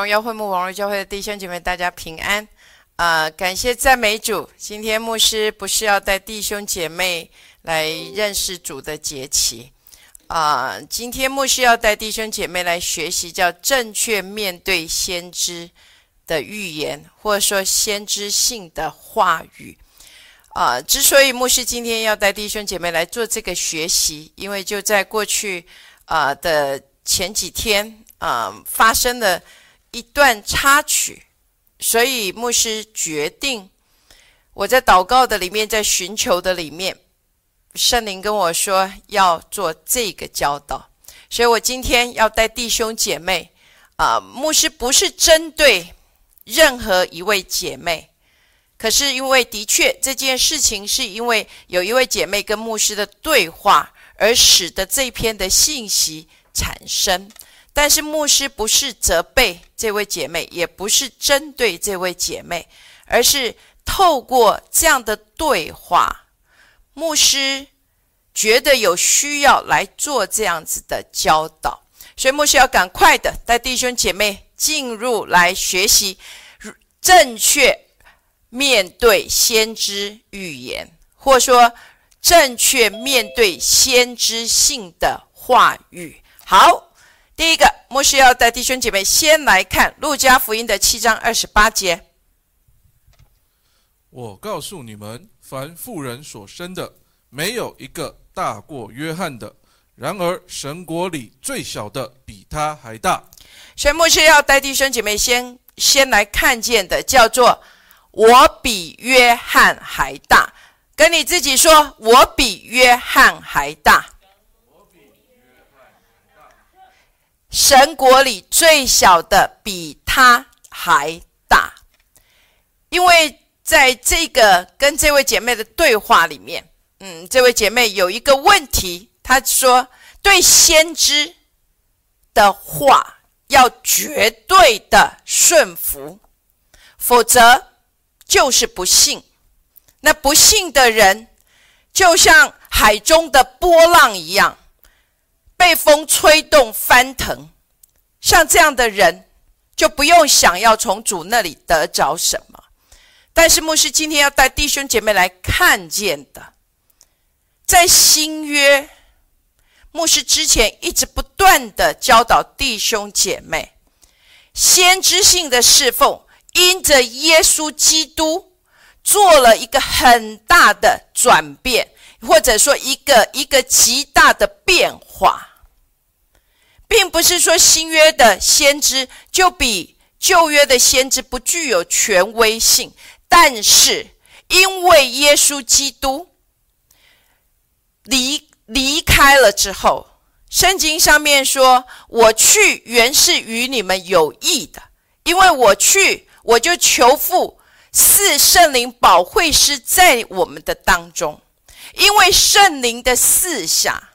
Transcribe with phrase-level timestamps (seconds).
[0.00, 2.48] 荣耀会幕网络教会的弟兄姐妹，大家平安。
[2.96, 4.48] 啊，感谢赞美主。
[4.56, 7.30] 今天牧师不是要带弟兄姐妹
[7.62, 9.70] 来认识主的节期
[10.28, 15.68] 啊，今天牧师要带弟兄姐妹来学习叫正确面对先知
[16.26, 19.76] 的预言，或者说先知性的话语
[20.54, 20.80] 啊。
[20.80, 25.66] 之所以牧师今天要带弟兄姐妹来做这个学习，因为就在过去
[26.06, 29.40] 啊的前几天啊发生了
[29.90, 31.22] 一段插曲。
[31.78, 33.70] 所以牧师决定，
[34.52, 36.94] 我在祷告的里面，在寻求的里面，
[37.74, 40.90] 圣灵跟我说要做这个教导。
[41.30, 43.50] 所以我今天要带弟兄姐妹
[43.96, 45.94] 啊，牧师不是针对
[46.44, 48.10] 任何一位姐妹，
[48.76, 57.30] 可是因为的确这件事情是因为有一位姐妹跟牧师的对话，而使得这篇的信息产生。
[57.80, 62.68] 但是牧师不是责备这位姐妹，也不是针对这位姐妹，
[63.06, 63.56] 而是
[63.86, 66.26] 透过这样的对话，
[66.92, 67.66] 牧师
[68.34, 71.82] 觉得有需要来做这样子的教导，
[72.18, 76.18] 所以牧师要赶快的带弟兄姐妹进入来学习
[77.00, 77.86] 正确
[78.50, 81.72] 面对先知预言，或说
[82.20, 86.20] 正确面对先知性的话语。
[86.44, 86.89] 好。
[87.40, 92.04] 第一个，牧师要带弟兄姐妹先来看路加福音的七章二十八节。
[94.10, 96.96] 我告诉你们，凡妇人所生的，
[97.30, 99.54] 没有一个大过约翰的；
[99.94, 103.24] 然而神国里最小的，比他还大。
[103.74, 107.62] 所以牧师要带弟兄姐妹先先来看见的，叫做
[108.10, 110.52] 我比约翰还大。
[110.94, 114.04] 跟你自己说，我比约翰还大。
[117.50, 121.74] 神国里最小的比他还大，
[122.90, 129.88] 因为在这个跟这位姐妹的对话里面，嗯，这位姐妹有一个问题，她说：
[130.22, 131.34] 对先知
[132.32, 133.18] 的话
[133.48, 136.20] 要绝对的顺服，
[136.96, 137.72] 否则
[138.26, 139.24] 就是不信。
[140.02, 141.28] 那不信的人，
[141.92, 144.56] 就像海中的波浪一样。
[145.60, 147.50] 被风吹动翻腾，
[148.18, 149.28] 像这样的人
[149.76, 152.64] 就不用想要从主那里得着什么。
[153.34, 156.54] 但是牧师今天要带弟兄姐妹来看见的，
[157.66, 158.88] 在新约，
[159.92, 163.74] 牧师之前一直不断的教导弟兄姐妹，
[164.54, 166.22] 先知性的侍奉，
[166.54, 168.54] 因着耶稣基督
[169.04, 171.92] 做了一个很大的转变，
[172.22, 175.48] 或者说一个一个极大的变化。
[176.90, 182.92] 并不是说新约的先知就比旧约的先知不具有权威性，
[183.28, 184.08] 但是
[184.48, 186.28] 因为耶稣基督
[188.02, 190.08] 离离开了之后，
[190.50, 194.82] 圣经上面说：“我去原是与你们有益的，
[195.22, 197.60] 因为我去，我就求父
[197.92, 201.40] 赐圣灵保惠师在我们的当中，
[201.94, 204.08] 因为圣灵的四下。”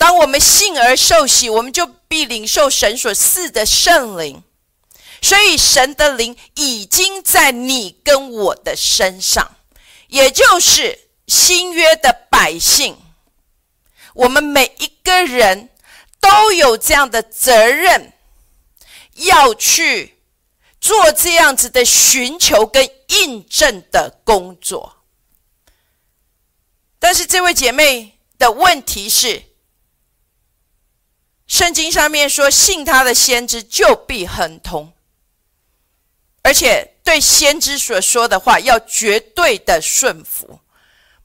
[0.00, 4.42] 当我们信而受洗，我们就必领受神所赐的圣灵。
[5.20, 9.56] 所以，神的灵已经在你跟我的身上，
[10.08, 12.96] 也就是新约的百姓。
[14.14, 15.68] 我们每一个人
[16.18, 18.14] 都有这样的责任，
[19.16, 20.16] 要去
[20.80, 25.04] 做这样子的寻求跟印证的工作。
[26.98, 29.49] 但是，这位姐妹的问题是。
[31.50, 34.92] 圣经上面说，信他的先知就必亨通，
[36.42, 40.60] 而且对先知所说的话要绝对的顺服。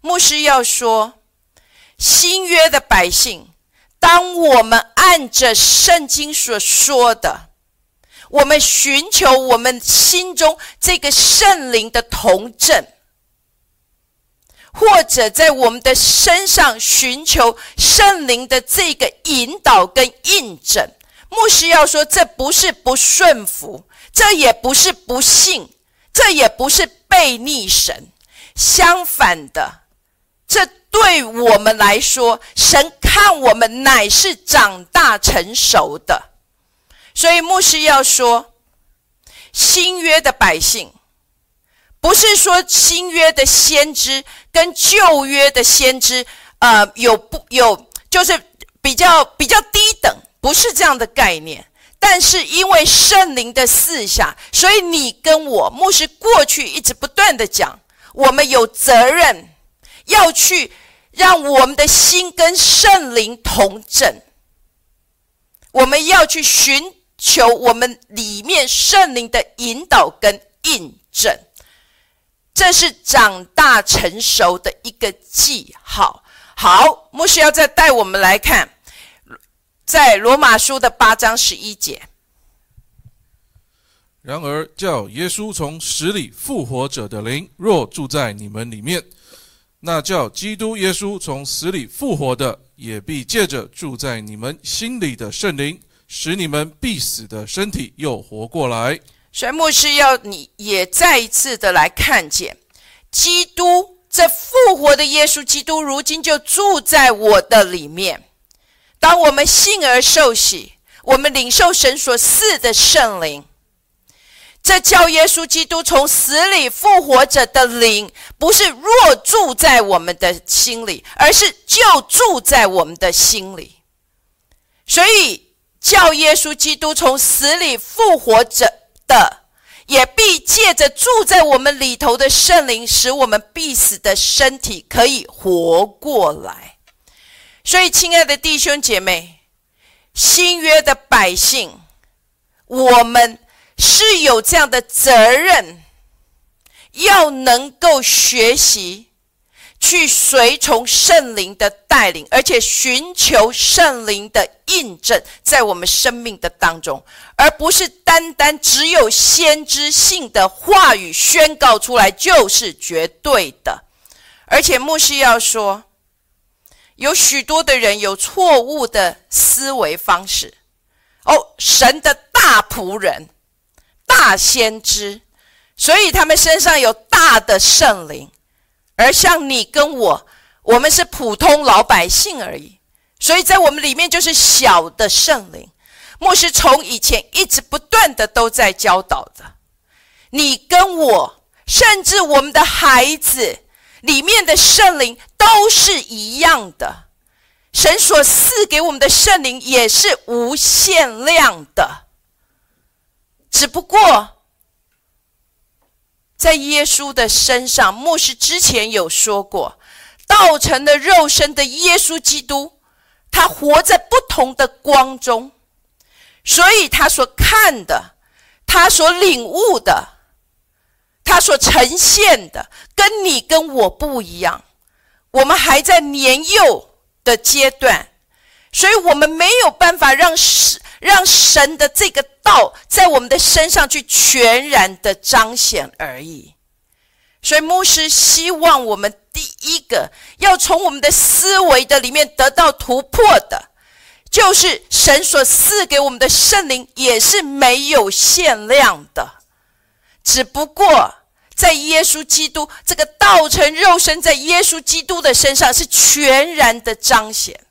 [0.01, 1.19] 牧师要说，
[1.99, 3.49] 新约的百姓，
[3.99, 7.51] 当我们按着圣经所说的，
[8.29, 12.83] 我们寻求我们心中这个圣灵的同证。
[14.77, 20.85] 或者在我们的身上寻求圣灵的这个引导跟印证，
[21.29, 25.69] 牧师要说，这不是不顺服，这也不是不信，
[26.13, 28.11] 这也不是背逆神，
[28.53, 29.83] 相反的，
[30.45, 36.31] 这对我们来说，神看我们乃是长大成熟的，
[37.13, 38.53] 所以牧师要说，
[39.53, 40.91] 新约的百姓。
[42.05, 46.23] 不是说新约的先知跟旧约的先知，
[46.59, 48.39] 呃，有不有就是
[48.79, 51.65] 比较比较低等，不是这样的概念。
[51.97, 57.79] 但是因为圣灵的四下，所以你跟我牧师过去一直不断的讲，
[58.13, 59.49] 我们有责任
[60.05, 60.71] 要去
[61.09, 64.21] 让我们的心跟圣灵同正，
[65.71, 71.35] 我们要去寻求我们里面圣灵的引导跟印证，
[72.55, 76.23] 这是长大成熟的一个记号。
[76.55, 78.67] 好，牧师要再带我们来看。
[79.85, 82.01] 在罗马书的八章十一节。
[84.21, 89.03] 然而，叫耶稣从死里复活者的灵，若住在你们里面，
[89.81, 98.99] 那叫基督耶稣从死里复活的，也必借着住在你们心里的圣灵，使你们必死的身体又活过来。
[99.37, 102.55] 所以，牧师要你也再一次的来看见，
[103.11, 108.29] 基督这复活的耶稣基督，如今就住在我的里面。
[108.97, 113.43] 当我们信而受洗，我们领受神所赐的圣灵，
[114.63, 123.81] 这叫耶稣基督从死里复活者的灵，不是若住在我们的心里，而是就住在我们的心里。
[124.87, 128.71] 所以，叫耶稣基督从死里复活者
[129.07, 129.43] 的，
[129.87, 136.77] 也必借着住在我们里头的圣灵，使我们必死的身体可以活过来。
[137.63, 139.39] 所以，亲爱的弟兄姐妹，
[140.13, 141.81] 新约的百姓，
[142.67, 143.39] 我们
[143.77, 145.83] 是有这样的责任，
[146.91, 149.04] 要能够学习
[149.87, 157.05] 去随从圣灵的带领，而且寻求圣灵的印证在我们生命的当中，
[157.35, 163.83] 而不是单单只有先知性的话语宣告出来就是绝对的。
[164.47, 165.83] 而且，牧师要说。
[166.95, 170.53] 有许多的人有错误的思维方式，
[171.25, 173.27] 哦，神的大仆人、
[174.05, 175.19] 大先知，
[175.75, 178.31] 所以他们身上有大的圣灵，
[178.95, 180.27] 而像你跟我，
[180.63, 182.79] 我们是普通老百姓而已，
[183.19, 185.69] 所以在我们里面就是小的圣灵。
[186.19, 189.55] 牧师从以前一直不断的都在教导的，
[190.29, 193.59] 你跟我，甚至我们的孩子。
[194.01, 197.05] 里面的圣灵都是一样的，
[197.73, 202.05] 神所赐给我们的圣灵也是无限量的。
[203.49, 204.34] 只不过，
[206.35, 209.79] 在耶稣的身上，牧师之前有说过，
[210.27, 212.79] 道成的肉身的耶稣基督，
[213.31, 215.51] 他活在不同的光中，
[216.43, 218.15] 所以他所看的，
[218.65, 220.09] 他所领悟的。
[221.27, 224.63] 他所呈现的跟你跟我不一样，
[225.31, 226.91] 我们还在年幼
[227.23, 228.09] 的阶段，
[228.71, 236.53] 所以我们没有办法让神让神的这个道在我们的身上去全然的彰显而已。
[237.41, 243.69] 所以牧师希望我们第一个要从我们的思维的里面得到突破的，
[244.31, 249.43] 就是神所赐给我们的圣灵也是没有限量的。
[250.23, 251.13] 只不过，
[251.55, 257.67] 在耶稣基督这个道成肉身，在耶稣基督的身上是全然的彰显。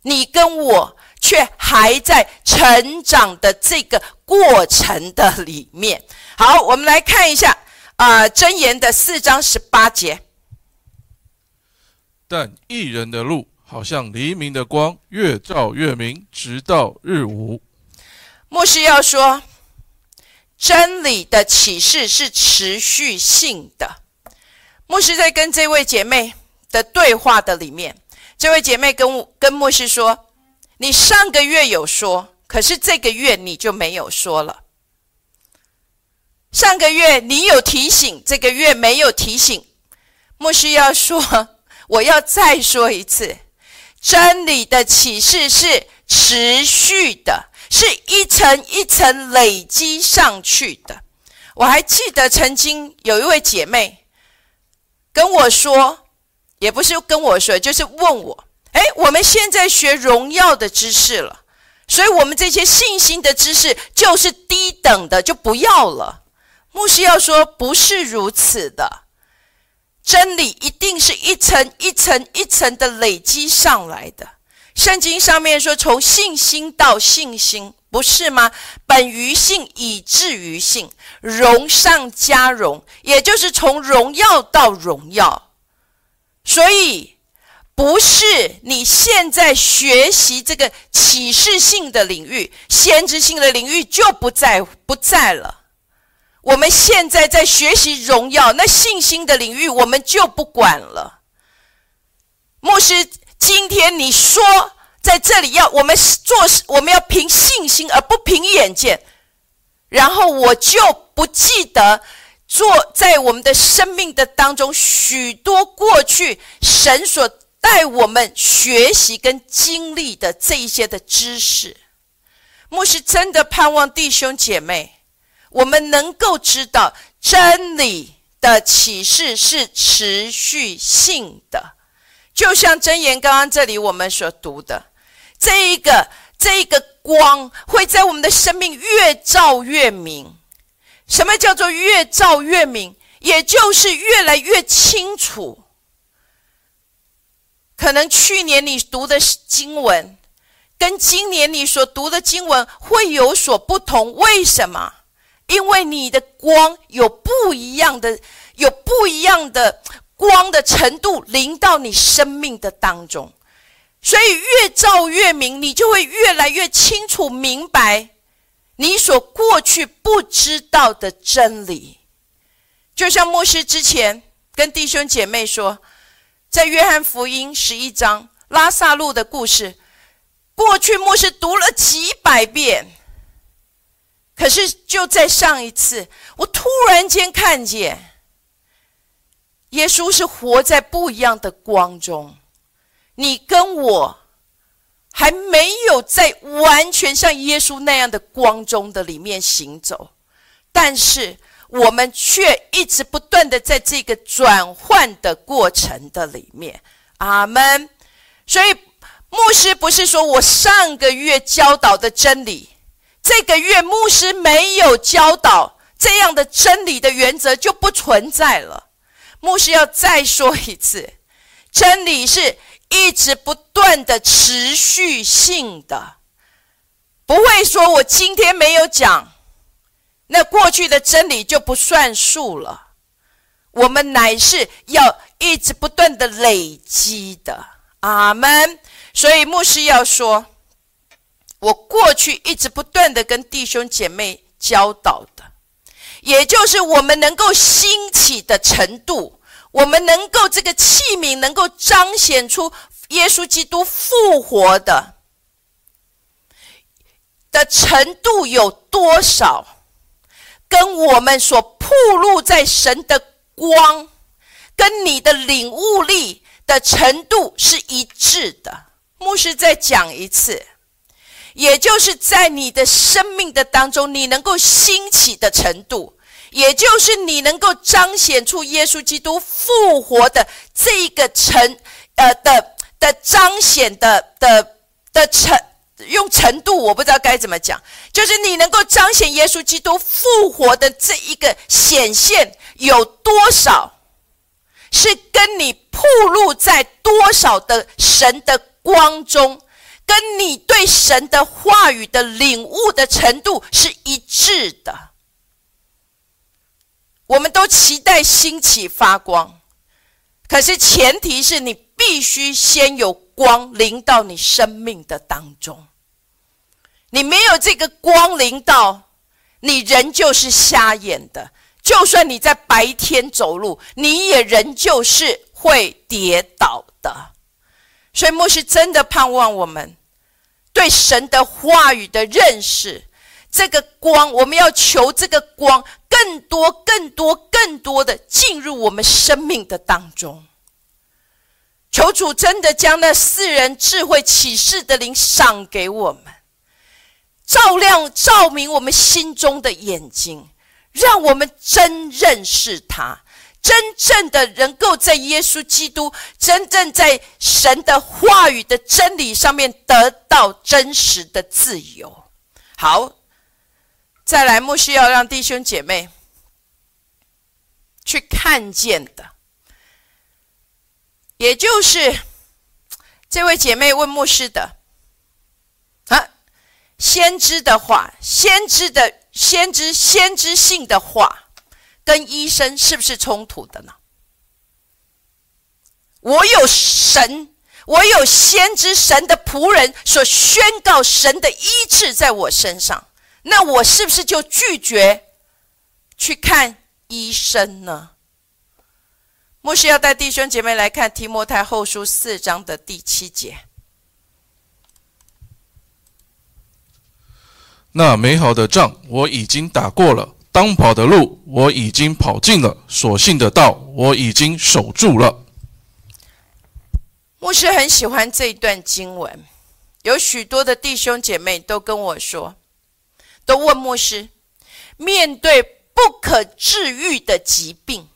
[0.00, 0.93] 你跟我
[1.24, 6.02] 却还在成长的这个过程的里面。
[6.36, 7.56] 好，我们来看一下
[7.96, 10.20] 啊，箴言的四章十八节。
[12.28, 17.62] 但一人的路，好像黎明的光，越照越明，直到日午。
[18.50, 19.42] 牧师要说。
[20.56, 23.96] 真理的启示是持续性的。
[24.86, 26.32] 牧师在跟这位姐妹
[26.70, 27.94] 的对话的里面，
[28.38, 30.23] 这位姐妹跟跟牧师说
[30.78, 34.64] ：“你上个月有说，可是这个月你就没有说了。
[36.52, 39.66] 上个月你有提醒，这个月没有提醒。”
[40.38, 41.48] 牧师要说
[41.88, 43.36] ：“我要再说一次，
[44.00, 51.02] 真理的启示是持续的。”是一层一层累积上去的。
[51.56, 54.06] 我还记得曾经有一位姐妹
[55.12, 56.06] 跟我说，
[56.60, 58.43] 也不是跟我说，就是问我
[58.74, 61.40] ：“哎，我们现在学荣耀的知识了，
[61.88, 66.20] 所以我们这些信心的知识就是低等的，就不要了。”
[66.72, 69.04] 牧师要说：“不是如此的，
[70.02, 74.28] 真理一定是一层一层一层的累积上来的。”
[74.74, 78.50] 圣经上面说，从信心到信心，不是吗？
[78.86, 80.90] 本于信，以至于信，
[81.20, 85.52] 荣上加荣，也就是从荣耀到荣耀。
[86.44, 87.13] 所以，
[87.76, 88.24] 不是
[88.62, 95.62] 你现在学习这个启示性的领域、先知性的领域就不在不在了。
[96.42, 101.20] 我们现在在学习荣耀，那信心的领域我们就不管了。
[102.60, 103.08] 牧师，
[103.40, 104.42] 今天你说
[105.02, 109.02] 在这里要我们做事，我们要凭信心而不凭眼见，
[109.88, 110.80] 然后我就
[111.14, 112.00] 不记得
[112.46, 117.28] 做在我们的生命的当中许多过去神所。
[117.64, 121.74] 带我们学习跟经历的这一些的知识，
[122.68, 124.96] 牧师真的盼望弟兄姐妹，
[125.48, 131.76] 我们能够知道真理的启示是持续性的，
[132.34, 134.90] 就像真言刚刚这里我们所读的，
[135.38, 140.36] 这一个这一个光会在我们的生命越照越明。
[141.06, 142.94] 什么叫做越照越明？
[143.20, 145.63] 也就是越来越清楚。
[147.84, 150.16] 可能去年你读的经文，
[150.78, 154.14] 跟今年你所读的经文会有所不同。
[154.14, 154.90] 为什么？
[155.48, 158.18] 因为你的光有不一样的，
[158.54, 159.82] 有不一样的
[160.16, 163.30] 光的程度临到你生命的当中，
[164.00, 168.08] 所以越照越明，你就会越来越清楚明白
[168.76, 171.98] 你所过去不知道的真理。
[172.96, 174.22] 就像牧师之前
[174.54, 175.80] 跟弟兄姐妹说。
[176.54, 179.76] 在约翰福音十一章拉萨路的故事，
[180.54, 182.92] 过去牧师读了几百遍，
[184.36, 186.06] 可是就在上一次，
[186.36, 188.20] 我突然间看见，
[189.70, 192.36] 耶稣是活在不一样的光中。
[193.16, 194.18] 你跟我
[195.12, 200.10] 还没有在完全像耶稣那样的光中的里面行走，
[200.70, 201.36] 但是。
[201.68, 206.80] 我们却一直不断的在这个转换的过程的里面，
[207.18, 207.88] 阿门。
[208.46, 208.74] 所以
[209.30, 212.68] 牧师不是说我上个月教导的真理，
[213.22, 218.90] 这个月牧师没有教导这样的真理的原则就不存在了。
[219.40, 221.14] 牧师要再说一次，
[221.72, 222.56] 真理是
[222.90, 226.16] 一直不断的持续性的，
[227.26, 229.33] 不会说我今天没有讲。
[230.34, 232.88] 那过去的真理就不算数了，
[233.70, 237.64] 我们乃是要一直不断的累积的，
[238.00, 238.80] 阿门。
[239.12, 240.44] 所以牧师要说，
[241.60, 245.44] 我过去一直不断的跟弟兄姐妹教导的，
[246.22, 252.72] 也就是我们能够兴起的程度，我们能够这个器皿能够彰显出
[253.10, 255.14] 耶稣基督复活的
[257.52, 259.73] 的程度有多少？
[260.74, 263.22] 跟我们所铺露在神的
[263.54, 264.08] 光，
[264.74, 268.86] 跟你的领悟力的程度是一致的。
[269.18, 270.66] 牧师再讲一次，
[271.52, 276.18] 也就是在你的生命的当中，你能够兴起的程度，
[276.50, 281.78] 也就是你能够彰显出耶稣基督复活的这一个程，
[282.16, 284.74] 呃的的彰显的的
[285.12, 285.56] 的程。
[286.08, 287.80] 用程度我不知道该怎么讲，
[288.12, 294.00] 就是你能够彰显耶稣基督复活的这一个显现有多少，
[294.90, 299.62] 是跟你铺露在多少的神的光中，
[300.04, 305.10] 跟你对神的话语的领悟的程度是一致的。
[307.28, 309.60] 我们都期待兴起发光，
[310.48, 313.23] 可是前提是你必须先有。
[313.34, 315.86] 光临到你生命的当中，
[317.10, 319.10] 你没有这个光临到，
[319.60, 321.50] 你人就是瞎眼的。
[321.82, 327.32] 就算你在白天走路，你也仍旧是会跌倒的。
[328.14, 329.96] 所以牧师真的盼望我们
[330.72, 333.04] 对神的话语的认识，
[333.50, 340.46] 这个光，我们要求这个光更多、更多、更多的进入我们生命的当中。
[341.94, 346.24] 求主真的将那四人智慧启示的灵赏给我们，
[347.46, 350.50] 照亮、照明我们心中的眼睛，
[350.90, 353.22] 让我们真认识他，
[353.62, 362.24] 真正的能够在耶稣基督、真正在神的话语的真理上面得到真实的自由。
[362.76, 363.12] 好，
[364.24, 366.08] 再来，牧师要让弟兄姐妹
[368.04, 369.33] 去看见的。
[371.36, 372.20] 也就是
[373.28, 374.76] 这位姐妹问牧师的
[376.08, 376.30] 啊，
[376.98, 381.50] 先知的话，先知的先知先知性的话，
[382.04, 383.94] 跟医生是不是冲突的呢？
[386.20, 387.54] 我有神
[387.86, 393.08] 我有先知神的仆人所宣告神的医治在我身上，
[393.42, 395.26] 那我是不是就拒绝
[396.16, 398.12] 去看医生呢？
[399.64, 403.60] 牧师要带弟兄姐妹来看提摩太后书四章的第七节。
[407.92, 415.46] 那美好的仗我已经打过了，当跑的路我已经跑尽了，所信的道我已经守住了。
[417.38, 419.42] 牧师很喜欢这一段经文，
[420.02, 422.54] 有许多的弟兄姐妹都跟我说，
[423.46, 424.28] 都问牧师：
[424.98, 428.06] 面对不可治愈的疾病，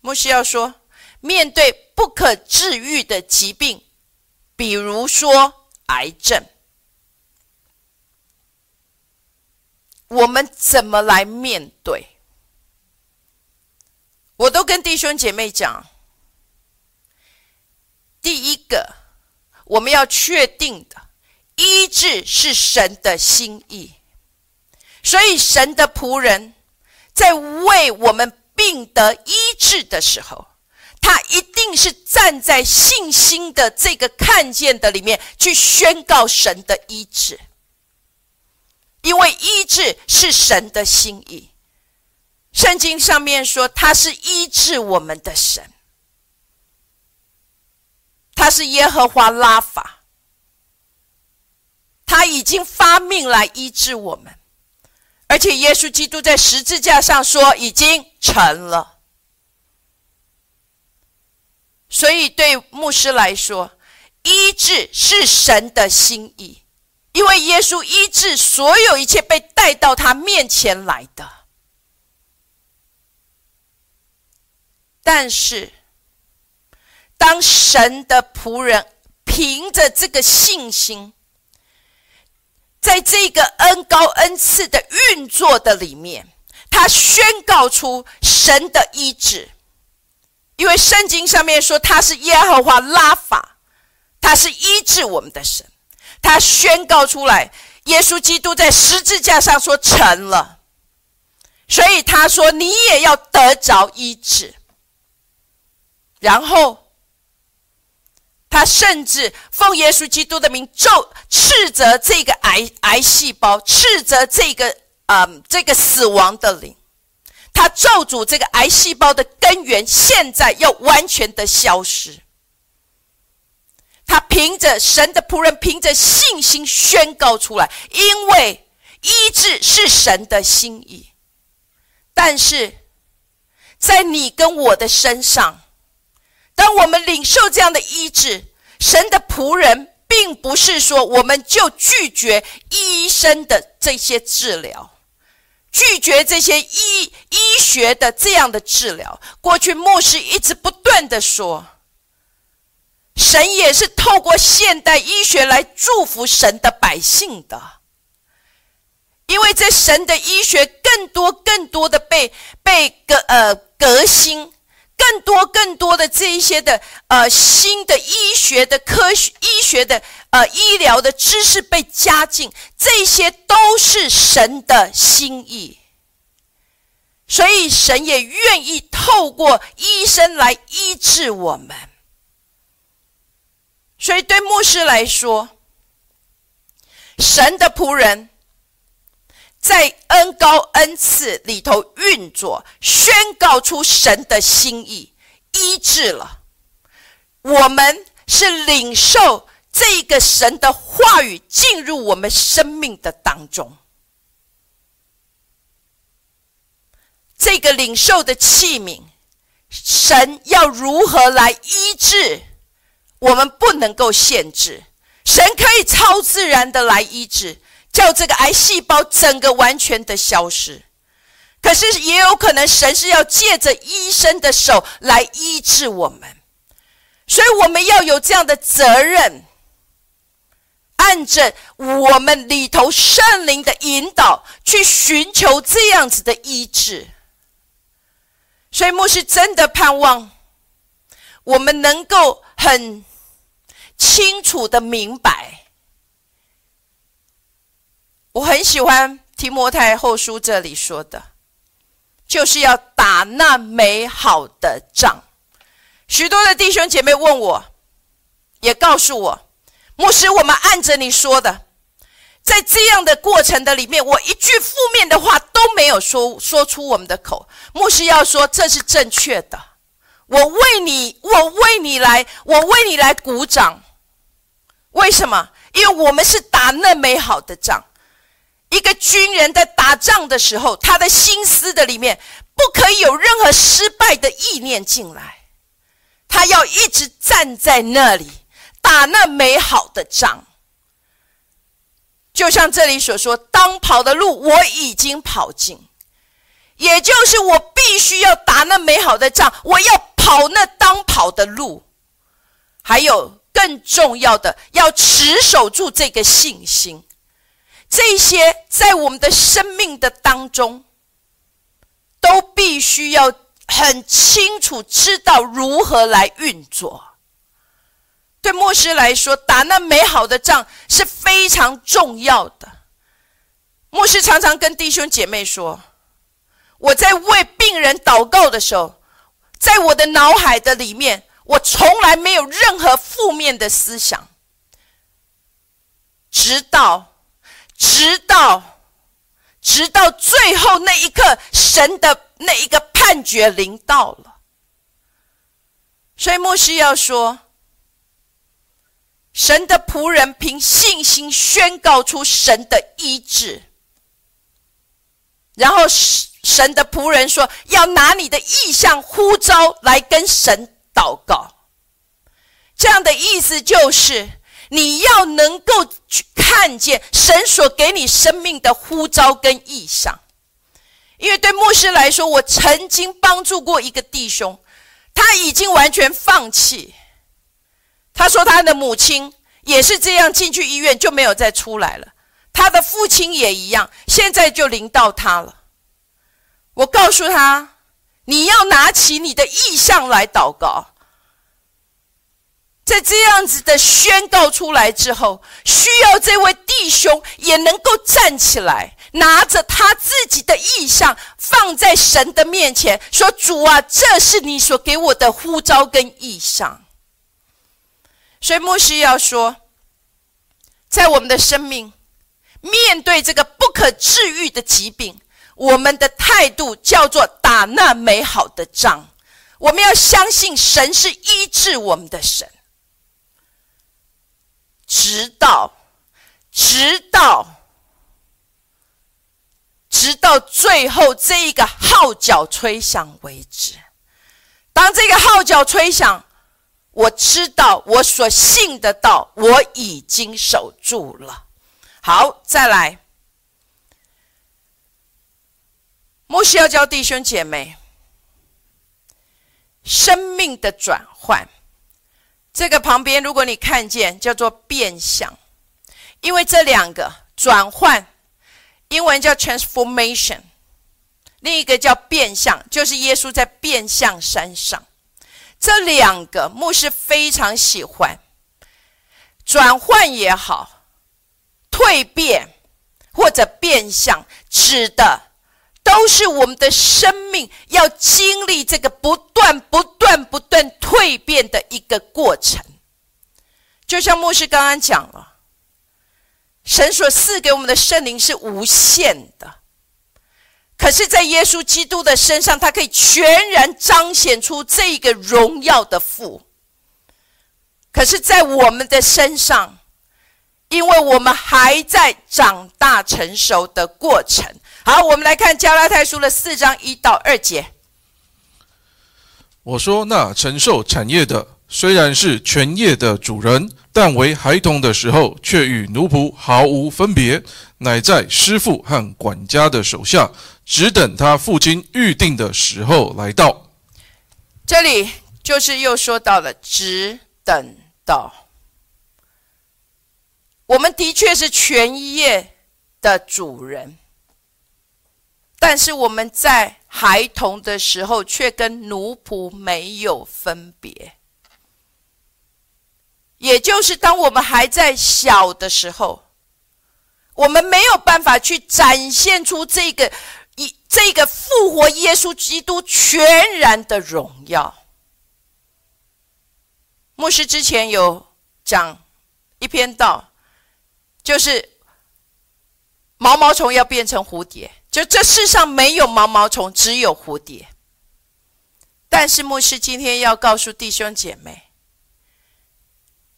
[0.00, 0.74] 牧师要说，
[1.20, 3.84] 面对不可治愈的疾病，
[4.56, 6.46] 比如说癌症，
[10.08, 12.06] 我们怎么来面对？
[14.36, 15.86] 我都跟弟兄姐妹讲。
[18.22, 18.94] 第一个，
[19.64, 21.08] 我们要确定的，
[21.56, 23.94] 医治是神的心意，
[25.02, 26.54] 所以神的仆人，
[27.12, 30.46] 在为我们病得医治的时候，
[31.00, 37.40] 他一定是站在信心的这个看见的里面去宣告神的医治，
[39.00, 41.48] 因为医治是神的心意。
[42.52, 45.72] 圣经上面说，他是医治我们的神。
[48.34, 50.02] 他是耶和华拉法，
[52.04, 54.38] 他已经发命来医治我们，
[55.30, 58.98] 而且耶稣基督在十字架上说已经成了。
[61.88, 63.78] 所以对牧师来说，
[64.24, 66.62] 医治是神的心意，
[67.12, 71.30] 因为耶稣医治所有一切被带到他面前来的，
[75.04, 75.72] 但是。
[77.22, 81.12] 当神的仆人凭着这个信心，
[82.80, 86.26] 在这个恩高恩赐的运作的里面，
[86.70, 89.50] 他宣告出神的医治。
[90.56, 93.56] 因为圣经上面说他是耶和华拉法，
[94.20, 95.66] 他是医治我们的神。
[96.22, 97.52] 他宣告出来，
[97.84, 100.58] 耶稣基督在十字架上说成了，
[101.68, 104.54] 所以他说你也要得着医治，
[106.20, 106.89] 然后。
[108.52, 116.76] 他甚至奉耶稣基督的名咒斥责这个癌癌细胞，斥责这个啊这个死亡的灵。
[117.52, 122.18] 他咒诅这个癌细胞的根源，现在要完全的消失。
[124.04, 128.66] 他凭着神的仆人，凭着信心宣告出来，因为
[129.02, 131.10] 医治是神的心意。
[132.12, 132.78] 但是
[133.78, 135.60] 在你跟我的身上。
[136.60, 138.44] 当我们领受这样的医治，
[138.78, 144.98] 神的仆人并不是说我们就拒绝医生的这些治疗，
[145.72, 149.18] 拒绝这些医医学的这样的治疗。
[149.40, 151.66] 过去牧师一直不断的说，
[153.16, 157.58] 神也是透过现代医学来祝福神的百姓的，
[159.28, 162.30] 因为在神的医学更多更多的被
[162.62, 164.52] 被革呃革新。
[165.00, 175.78] 更多、更多的这一些的呃新的医学的科学、医学的呃医疗的知识被加进，这些都是神的心意，
[177.26, 181.74] 所以神也愿意透过医生来医治我们。
[183.98, 185.48] 所以对牧师来说，
[187.18, 188.29] 神的仆人。
[189.60, 195.12] 在恩高恩赐里头运作，宣告出神的心意，
[195.52, 196.40] 医治了。
[197.42, 203.76] 我们是领受这个神的话语进入我们生命的当中。
[207.36, 209.02] 这个领受的器皿，
[209.70, 212.42] 神要如何来医治？
[213.18, 214.84] 我们不能够限制，
[215.24, 217.59] 神可以超自然的来医治。
[217.92, 220.82] 叫这个癌细胞整个完全的消失，
[221.60, 226.36] 可是也有可能神是要借着医生的手来医治我们，
[227.26, 229.44] 所以我们要有这样的责任，
[230.96, 237.08] 按着我们里头圣灵的引导去寻求这样子的医治。
[238.70, 240.30] 所以牧师真的盼望
[241.42, 243.04] 我们能够很
[243.98, 245.59] 清楚的明白。
[248.32, 251.22] 我很喜欢提摩太后书这里说的，
[252.28, 255.24] 就是要打那美好的仗。
[256.06, 257.64] 许多的弟兄姐妹问我，
[258.60, 259.48] 也告诉我，
[259.96, 261.66] 牧师，我们按着你说的，
[262.42, 267.48] 在这样的过程的里面，我一句负面的话都没有说说出我们的口。
[267.72, 269.60] 牧师要说这是正确的，
[270.26, 273.82] 我为你，我为你来，我为你来鼓掌。
[274.92, 275.50] 为什么？
[275.72, 277.84] 因为我们是打那美好的仗。
[278.70, 282.18] 一个军人在打仗的时候，他的心思的里面
[282.54, 285.44] 不可以有任何失败的意念进来，
[286.26, 288.30] 他要一直站在那里。
[288.82, 290.46] 打那美好的仗，
[292.32, 295.86] 就像这里所说，当跑的路我已经跑尽，
[296.76, 301.84] 也就是我必须要打那美好的仗，我要跑那当跑的路。
[302.82, 307.04] 还有更重要的，要持守住这个信心。
[308.02, 310.86] 这些在我们的生命的当中，
[312.18, 313.30] 都必须要
[313.66, 317.18] 很清楚知道如何来运作。
[318.40, 322.72] 对牧师来说，打那美好的仗是非常重要的。
[323.90, 325.78] 牧师常常跟弟兄姐妹说
[326.80, 328.98] ：“我在为病人祷告的时候，
[329.58, 334.26] 在我的脑海的里面，我从来没有任何负面的思想，
[336.30, 337.09] 直到，
[337.80, 338.80] 直到，
[339.60, 344.36] 直到最后那一刻，神的那一个判决临到了。
[346.16, 347.40] 所以牧师要说。”
[349.32, 353.62] 神的仆人凭信心宣告出神的医治，
[355.54, 361.54] 然后神的仆人说：“要拿你的意向呼召来跟神祷告。”
[362.76, 364.28] 这样的意思就是，
[364.70, 370.18] 你要能够去看见神所给你生命的呼召跟意向。
[371.18, 374.58] 因为对牧师来说，我曾经帮助过一个弟兄，
[375.14, 376.94] 他已经完全放弃。
[378.14, 382.08] 他说他的母亲也是这样进去医院就没有再出来了，
[382.52, 385.56] 他的父亲也一样，现在就临到他了。
[386.74, 387.76] 我告诉他，
[388.24, 390.94] 你要拿起你的意向来祷告。
[392.90, 406.84] 在这样子的宣告出来之后，需要这位弟兄也能够站起来，拿着他自己的意向放在神的面前，说：“主啊，这是你所给我的呼召跟意向。”
[408.42, 409.54] 所以牧师要说，
[410.88, 411.92] 在我们的生命
[412.60, 415.20] 面对这个不可治愈的疾病，
[415.54, 419.10] 我们的态度叫做打那美好的仗。
[419.60, 422.50] 我们要相信神是医治我们的神，
[424.90, 425.72] 直到
[426.50, 427.46] 直到
[429.88, 433.74] 直到最后这一个号角吹响为止。
[434.72, 436.26] 当这个号角吹响。
[436.92, 441.46] 我知道我所信的道，我已经守住了。
[442.02, 442.98] 好，再来。
[446.26, 447.76] 牧师要教弟兄姐妹，
[449.84, 451.48] 生命的转换。
[452.60, 455.38] 这个旁边，如果你看见，叫做变相，
[456.20, 458.06] 因为这两个转换，
[458.88, 460.40] 英文叫 transformation，
[461.38, 464.84] 另一个叫变相，就是耶稣在变相山上。
[465.58, 468.20] 这两个牧师非常喜欢，
[469.46, 470.82] 转换也好，
[471.70, 472.46] 蜕变
[473.10, 475.29] 或者变相，指的
[475.90, 482.64] 都是我们的生命要经历这个不断、不断、不断蜕变的一个过程。
[483.88, 485.38] 就像牧师刚刚讲了，
[486.62, 489.56] 神所赐给我们的圣灵是无限的。
[490.78, 496.42] 可是，在耶稣基督的身上，他可以全然彰显出这个荣耀的父。
[497.92, 499.80] 可是，在我们的身上，
[500.68, 504.46] 因为我们还在长大成熟的过程。
[504.84, 507.66] 好，我们来看加拉太书的四章一到二节。
[509.62, 517.42] 我说：那承受产业的，虽然是全业的主人，但为孩童的时候，却与奴仆毫无分别，
[517.78, 520.30] 乃在师傅和管家的手下。
[520.64, 523.66] 只等他父亲预定的时候来到。
[524.64, 525.10] 这里
[525.42, 528.32] 就是又说到了，只等到。
[530.66, 532.54] 我们的确是全业
[533.00, 533.98] 的主人，
[535.60, 541.12] 但是我们在孩童的时候，却跟奴仆没有分别。
[543.38, 546.24] 也就是当我们还在小的时候，
[547.34, 550.10] 我们没有办法去展现出这个
[550.56, 550.74] 一。
[550.90, 554.82] 这个复活耶稣基督全然的荣耀。
[557.14, 559.00] 牧师之前有讲
[559.60, 560.32] 一篇道，
[561.22, 561.76] 就是
[563.18, 567.68] 毛毛虫要变成蝴蝶，就这世上没有毛毛虫，只有蝴蝶。
[569.08, 571.70] 但是牧师今天要告诉弟兄姐妹，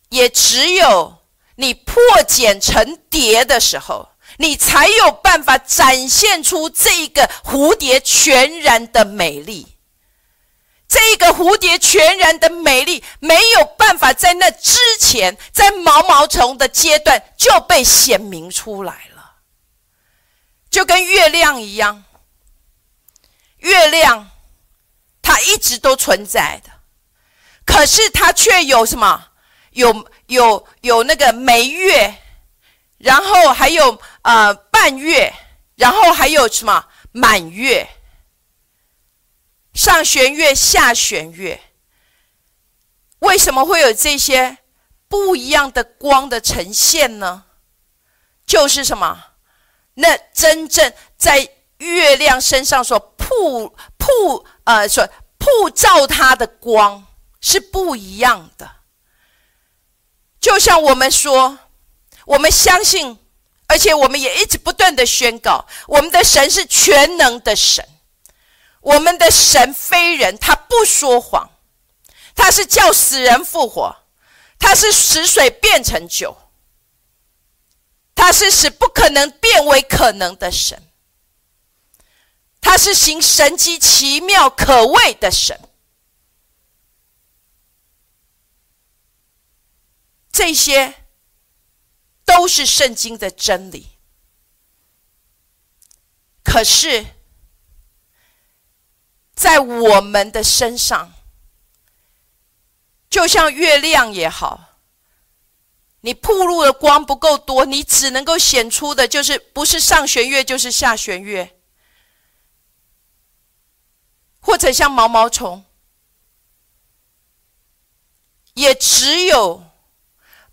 [0.08, 1.18] 也只有
[1.56, 9.68] 你破茧成蝶的时候，你才有办法展现出这一个蝴蝶全然的美丽。
[10.88, 19.11] 这个蝴蝶全然的美丽，没有办法在那之前，在毛毛虫的阶段就被显明出来了，
[20.72, 22.02] 就跟月亮一样，
[23.58, 24.28] 月亮。
[25.24, 26.70] 它一直都存在的，
[27.64, 29.28] 可是它却有什么？
[29.70, 32.20] 有有有那个眉月，
[32.98, 35.32] 然后还有呃半月，
[35.76, 37.88] 然后还有什么满月？
[39.74, 41.62] 上弦月、下弦月，
[43.20, 44.58] 为什么会有这些
[45.08, 47.44] 不一样的光的呈现呢？
[48.44, 49.31] 就是什么？
[49.94, 54.46] 那真正在月亮身上所铺铺。
[54.64, 57.04] 呃，说曝照它的光
[57.40, 58.70] 是不一样的，
[60.40, 61.58] 就像我们说，
[62.26, 63.18] 我们相信，
[63.66, 67.84] 而且我们也一直不断的宣告，我们的神是全能的神，
[68.82, 71.50] 我们的神非人，他不说谎，
[72.36, 73.96] 他是叫死人复活，
[74.60, 76.36] 他是使水变成酒，
[78.14, 80.82] 他是使不可能变为可能的神。
[82.60, 85.60] 他是行神机奇妙可畏的神，
[90.30, 91.06] 这些
[92.24, 93.98] 都是圣经的真理。
[96.44, 97.04] 可是，
[99.34, 101.12] 在我们的身上，
[103.10, 104.71] 就像月亮也好，
[106.02, 111.58] 你铺路的光不够多，你只能够显出的就是不是上弦月就是下弦月。
[114.40, 115.64] 或者像毛毛虫，
[118.54, 119.62] 也只有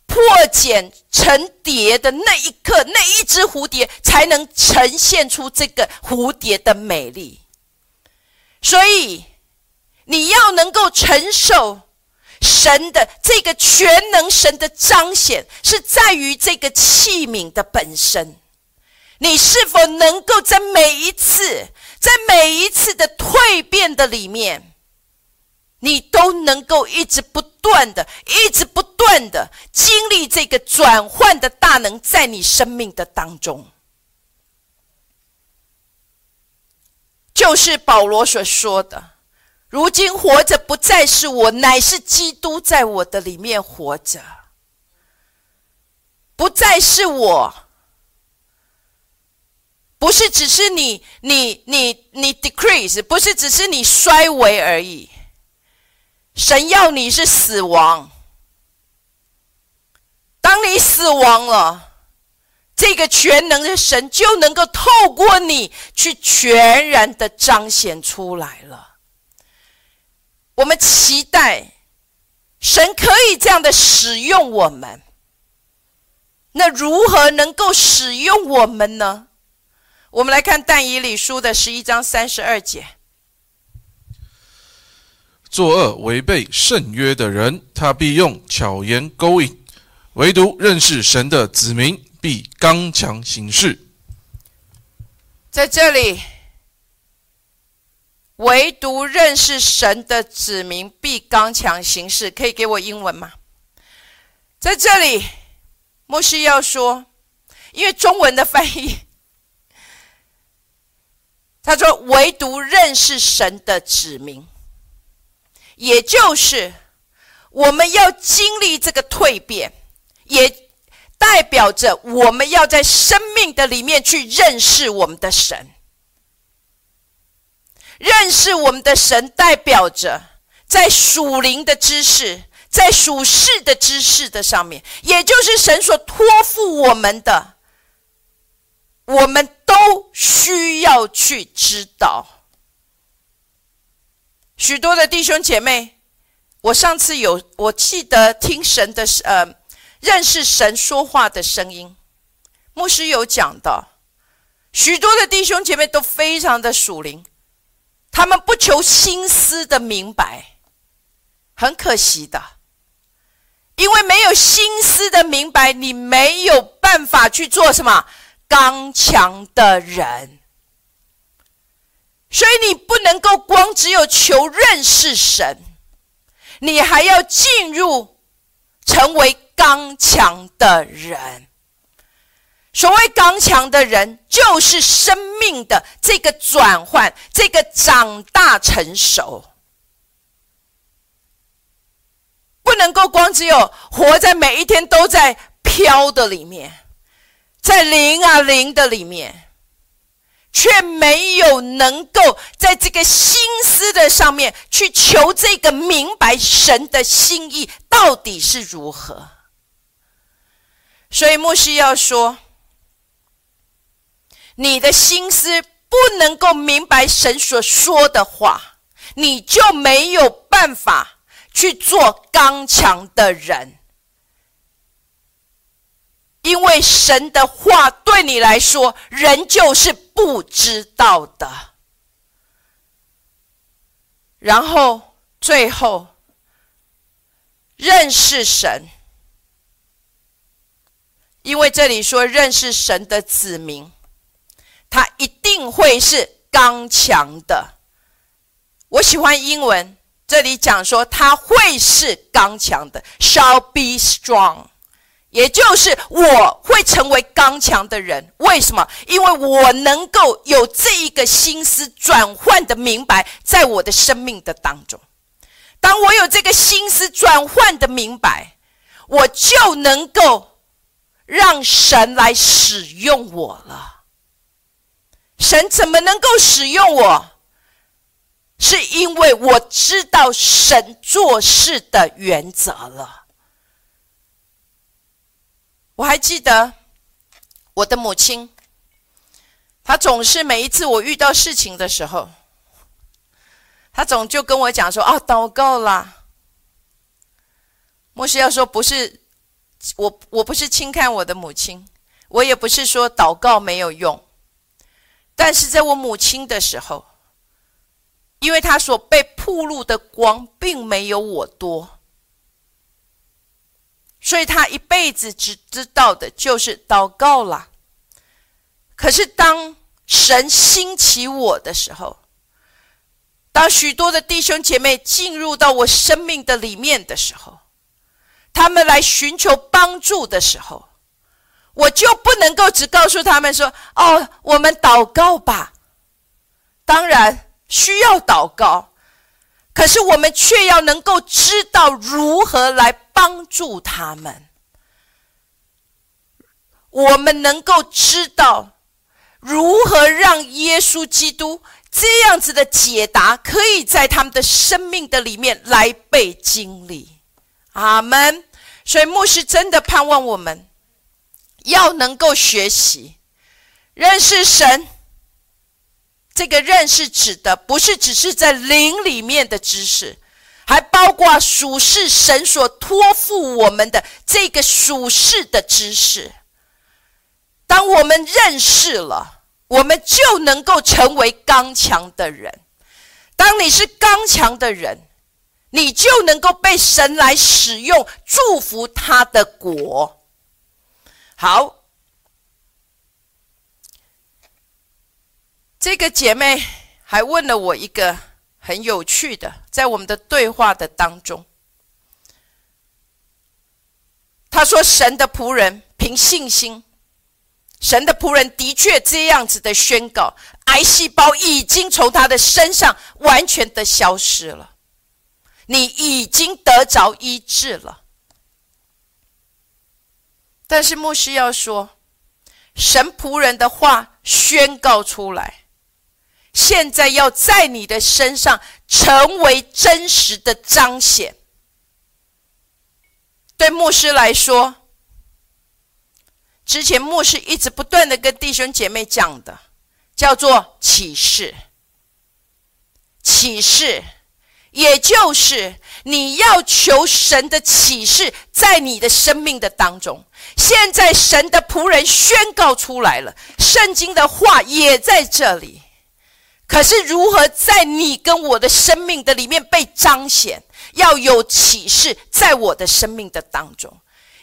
[0.05, 0.21] 破
[0.53, 7.41] 茧成蝶的那一刻，那一只蝴蝶才能呈现出这个蝴蝶的美丽。
[8.61, 9.25] 所以，
[10.05, 11.81] 你要能够承受
[12.41, 18.35] 神的这个全能神的彰显，是在于这个器皿的本身。
[19.19, 21.67] 你是否能够在每一次？
[21.99, 24.73] 在每一次的蜕变的里面，
[25.79, 33.69] 你都能够一直不断的、一直不断的经历这个转换的大能，在你生命的当中，
[37.33, 39.11] 就是保罗所说的
[39.69, 44.21] ：“如今活着不再是我，乃是基督在我的里面活着，
[46.35, 47.53] 不再是我。”
[49.99, 55.09] 不是只是你你你你 decrease，不是只是你衰微而已。
[56.35, 58.09] 神要你是死亡，
[60.39, 61.91] 当你死亡了，
[62.77, 68.88] 这个全能的神就能够透过你去全然的彰显出来了。
[70.59, 71.71] 我们期待
[72.59, 75.01] 神可以这样的使用我们，
[76.51, 79.27] 那如何能够使用我们呢？
[80.11, 82.85] 我们来看但以理书的十一章三十二节：
[85.49, 89.55] 作恶违背圣约的人，他必用巧言勾引；
[90.15, 93.79] 唯独认识神的子民，必刚强行事。
[95.49, 96.19] 在这里，
[98.39, 102.29] 唯独认识神的子民必刚强行事。
[102.31, 103.33] 可以给我英文吗？
[104.59, 105.23] 在这里，
[106.05, 107.05] 牧师要说，
[107.71, 108.99] 因为中文的翻译。
[111.61, 114.47] 他说：“唯独认识神的指明，
[115.75, 116.73] 也就是
[117.51, 119.71] 我们要经历这个蜕变，
[120.23, 120.69] 也
[121.17, 125.69] 代表着我们要在生命的里面去认识我们的神。
[127.99, 130.19] 认识我们的神，代表着
[130.65, 137.53] 在属灵的知识，在属世的知识的上面，也就是神所托付我们的。”
[139.09, 142.45] 我们都需要去知道，
[144.55, 145.99] 许多的弟兄姐妹，
[146.61, 149.55] 我上次有我记得听神的呃，
[149.99, 151.97] 认识神说话的声音，
[152.75, 153.97] 牧师有讲到，
[154.71, 157.25] 许多的弟兄姐妹都非常的属灵，
[158.11, 160.57] 他们不求心思的明白，
[161.55, 162.41] 很可惜的，
[163.75, 168.05] 因为没有心思的明白，你没有办法去做什么
[168.47, 170.39] 刚强的人。
[172.31, 175.57] 所以你不能够光只有求认识神，
[176.59, 178.19] 你还要进入
[178.85, 181.48] 成为刚强的人。
[182.79, 189.43] 所谓刚强的人，就是生命的这个转换，这个长大成熟，
[192.63, 196.85] 不能够光只有活在每一天都在飘的里面，
[197.61, 199.47] 在灵啊灵的里面。
[200.51, 209.29] 却没有能够在这个心思的上面去求这个明白神的心意到底是如何。
[211.11, 212.39] 所以牧师要说，
[214.59, 218.79] 你的心思不能够明白神所说的话，
[219.15, 221.19] 你就没有办法
[221.53, 223.79] 去做刚强的人。
[226.41, 231.49] 因为神的话对你来说，人就是不知道的。
[234.39, 236.05] 然后最后
[237.77, 238.89] 认识神，
[241.43, 243.89] 因为这里说认识神的子民，
[244.89, 247.75] 他一定会是刚强的。
[248.89, 249.97] 我喜欢英文，
[250.27, 254.65] 这里讲说他会是刚强的，shall be strong。
[255.29, 258.87] 也就是我会成为刚强的人，为什么？
[259.05, 264.99] 因为我能够有这一个心思转换的明白，在我的生命的当中。
[265.79, 268.57] 当我有这个心思转换的明白，
[269.07, 270.57] 我就能够
[271.27, 273.98] 让神来使用我了。
[275.39, 277.31] 神怎么能够使用我？
[278.61, 283.23] 是因为我知道神做事的原则了。
[285.95, 286.73] 我还记得
[287.73, 288.53] 我的母亲，
[289.81, 292.29] 她总是每一次我遇到事情的时候，
[293.93, 296.25] 她总就跟我讲说：“啊，祷告啦。”
[298.11, 299.21] 牧师要说不是
[299.95, 301.87] 我，我不是轻看我的母亲，
[302.27, 304.21] 我也不是说祷告没有用，
[305.39, 307.05] 但是在我母亲的时候，
[308.39, 312.01] 因为她所被铺路的光并没有我多。
[314.19, 317.69] 所以她一辈子只知道的就是祷告了。
[318.97, 322.19] 可是当神兴起我的时候，
[323.53, 327.59] 当许多的弟兄姐妹进入到我生命的里面的时候，
[328.51, 330.88] 他们来寻求帮助的时候，
[331.73, 335.73] 我就不能够只告诉他们说：“哦，我们祷告吧。”
[336.85, 338.93] 当然需要祷告，
[339.73, 342.95] 可是我们却要能够知道如何来。
[343.19, 344.47] 帮助他们，
[346.89, 348.77] 我们能够知道
[349.41, 357.19] 如何让耶稣基督这样子的解答，可以在他们的生命的里面来被经历。
[357.73, 358.45] 阿门。
[358.85, 360.68] 所以牧师真的盼望我们
[361.65, 363.17] 要能够学习
[363.93, 364.87] 认识神。
[366.33, 370.17] 这个认识指的不是只是在灵里面的知识。
[370.65, 376.31] 还包括属世神所托付我们的这个属世的知识。
[377.65, 382.59] 当我们认识了，我们就能够成为刚强的人。
[383.35, 384.99] 当你是刚强的人，
[385.71, 390.18] 你就能够被神来使用，祝福他的国。
[391.41, 391.85] 好，
[395.79, 396.61] 这个姐妹
[397.01, 398.17] 还问了我一个。
[398.61, 401.43] 很有趣的，在我们的对话的当中，
[404.51, 406.83] 他说：“神的仆人凭信心，
[407.79, 410.35] 神的仆人的确这样子的宣告，
[410.65, 414.75] 癌细胞已经从他的身上完全的消失了，
[415.65, 417.98] 你已经得着医治了。”
[420.69, 421.97] 但是牧师要说，
[422.75, 425.65] 神仆人的话宣告出来。
[426.53, 431.35] 现在要在你的身上成为真实的彰显。
[433.57, 434.75] 对牧师来说，
[436.63, 439.59] 之前牧师一直不断的跟弟兄姐妹讲的，
[440.15, 441.55] 叫做启示。
[443.23, 444.03] 启示，
[444.69, 450.25] 也就是你要求神的启示在你的生命的当中。
[450.57, 455.81] 现在神的仆人宣告出来了，圣经的话也在这里。
[456.67, 460.63] 可是如何在你跟我的生命的里面被彰显？
[460.93, 463.95] 要有启示在我的生命的当中。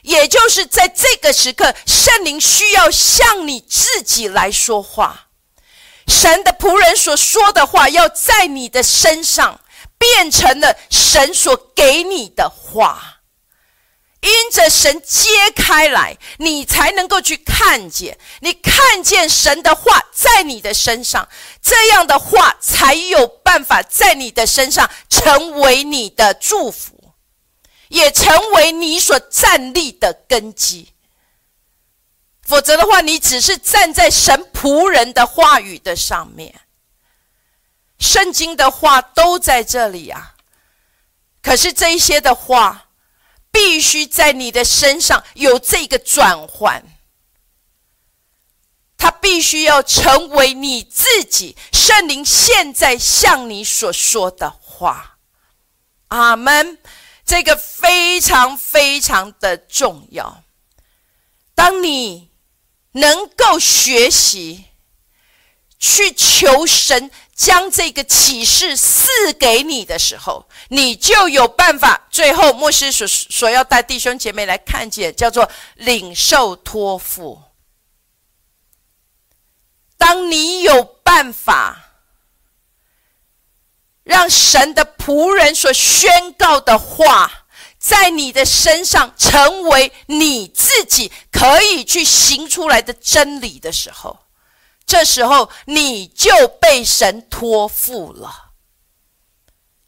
[0.02, 5.26] 也就是在这个时刻，圣灵需要向你自己来说话。
[6.06, 9.60] 神的仆人所说的话，要在你的身上
[9.98, 13.20] 变成了神所给你的话，
[14.20, 18.18] 因着神揭开来，你才能够去看见。
[18.40, 21.28] 你看见神的话在你的身上，
[21.62, 26.94] 这样的话才有办法在你的身上成为你的祝福。
[27.88, 30.92] 也成为你所站立的根基，
[32.42, 36.52] 否则的话，你只是站在神仆人的话语的上面，
[37.98, 40.34] 圣经的话都在这里啊。
[41.42, 42.88] 可是这些的话，
[43.50, 46.82] 必须在你的身上有这个转换，
[48.96, 55.18] 它必须要成为你自己圣灵现在向你所说的话。
[56.08, 56.78] 阿门。
[57.28, 60.44] 这个非常非常的重要。
[61.56, 62.30] 当你
[62.92, 64.66] 能够学习
[65.76, 72.08] 去求神将这个启示赐给你的时候，你就有办法。
[72.10, 77.42] 最后，牧师所所要带弟兄姐妹来看见，叫做领受托付。
[79.96, 81.82] 当你有办法。
[84.06, 94.16] 让神的仆人所宣告的话，在你的身上成为你自己可以去行出来的真理的时候，
[94.86, 98.52] 这时候你就被神托付了，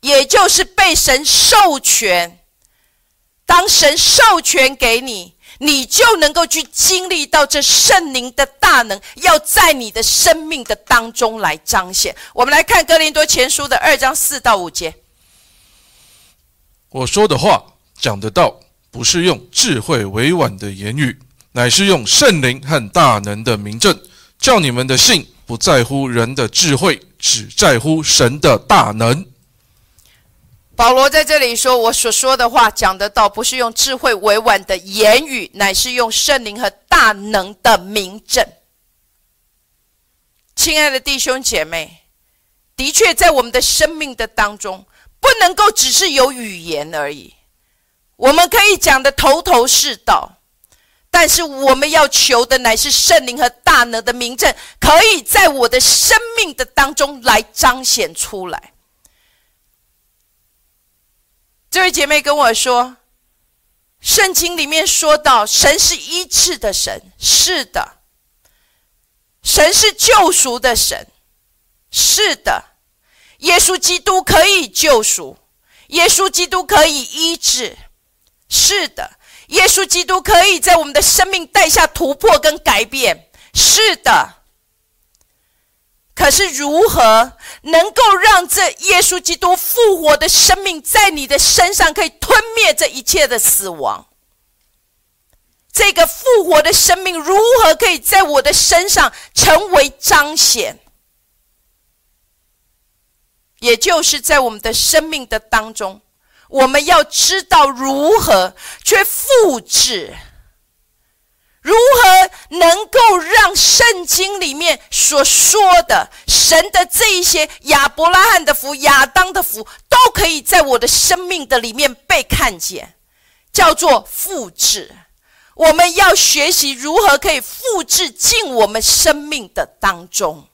[0.00, 2.40] 也就是被神授权。
[3.46, 5.38] 当神授权给你。
[5.60, 12.14] 你就能够去经历到这圣灵的大能，要在你的生命的当中来彰显。
[12.32, 14.94] 我们来看哥林多前书的二章四到五节。
[16.90, 17.60] 我说的话
[17.98, 18.60] 讲得到，
[18.92, 21.18] 不是用智慧委婉的言语，
[21.50, 24.00] 乃是用圣灵和大能的明证，
[24.38, 29.26] 叫你们的信不在乎人的智慧，只在乎神的大能。
[30.76, 38.46] 保罗在这里说：“我所说的话讲得到，不是用智慧委婉的言语，乃是用圣灵和大能的明证。”
[40.54, 42.02] 亲爱的弟兄姐妹，
[42.76, 44.86] 的确在我们的生命的当中，
[45.18, 47.34] 不能够只是有语言而已。
[48.14, 50.37] 我们可以讲的头头是道，
[51.10, 58.72] 但是我们要求的乃是圣灵和大能的明证，可以在我的生命的当中来彰显出来。
[61.70, 62.96] 这位姐妹跟我说
[64.00, 67.98] ：“圣经里面说到，神是医治的神，是的；
[69.42, 71.06] 神是救赎的神，
[71.90, 72.64] 是的。
[73.38, 75.36] 耶稣基督可以救赎，
[75.88, 77.76] 耶稣基督可以医治，
[78.48, 79.18] 是的。
[79.48, 84.36] 耶稣基督可以在我们的生命带下突破跟改变，是的。”
[86.14, 94.08] 可是，如何能够让这耶稣基督复活的生命在你的身上可以吞灭这一切的死亡？
[95.72, 100.80] 这个复活的生命如何可以在我的身上成为彰显？
[103.60, 106.00] 也就是在我们的生命的当中，
[106.48, 110.16] 我们要知道如何去复制。
[111.60, 122.94] 如何能够让圣经里面所说的神的这一些亚伯拉罕的福、亚当的福，都可以在我的生命的里面被看见？
[123.52, 124.94] 叫做复制。
[125.56, 130.47] 我们要学习如何可以复制进我们生命的当中。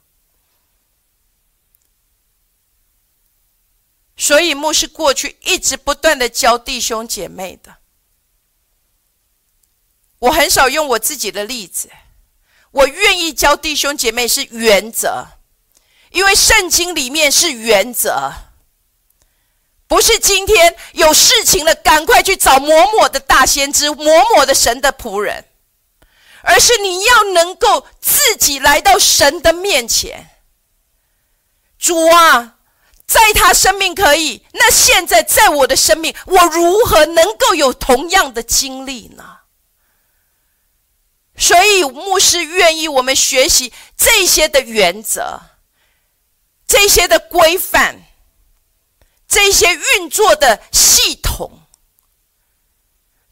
[4.17, 7.77] 所以牧师过去一直不断的教弟兄姐妹的。
[10.21, 11.91] 我很少用我自己的例子，
[12.71, 15.27] 我愿意教弟兄姐妹是原则，
[16.11, 18.33] 因为圣经里面是原则，
[19.87, 24.05] 不是今天有事情了赶快去找某某的大先知、某
[24.35, 25.45] 某的神的仆人，
[26.43, 30.31] 而是你要能够自己来到神的面前。
[31.79, 32.61] 主啊，
[33.07, 39.39] 在他生命可以，那现在在我的生命，我如何能够有同样的经历呢？
[41.37, 45.41] 所以，牧师愿意我们学习这些的原则、
[46.67, 48.03] 这些的规范、
[49.27, 51.67] 这些运作的系统。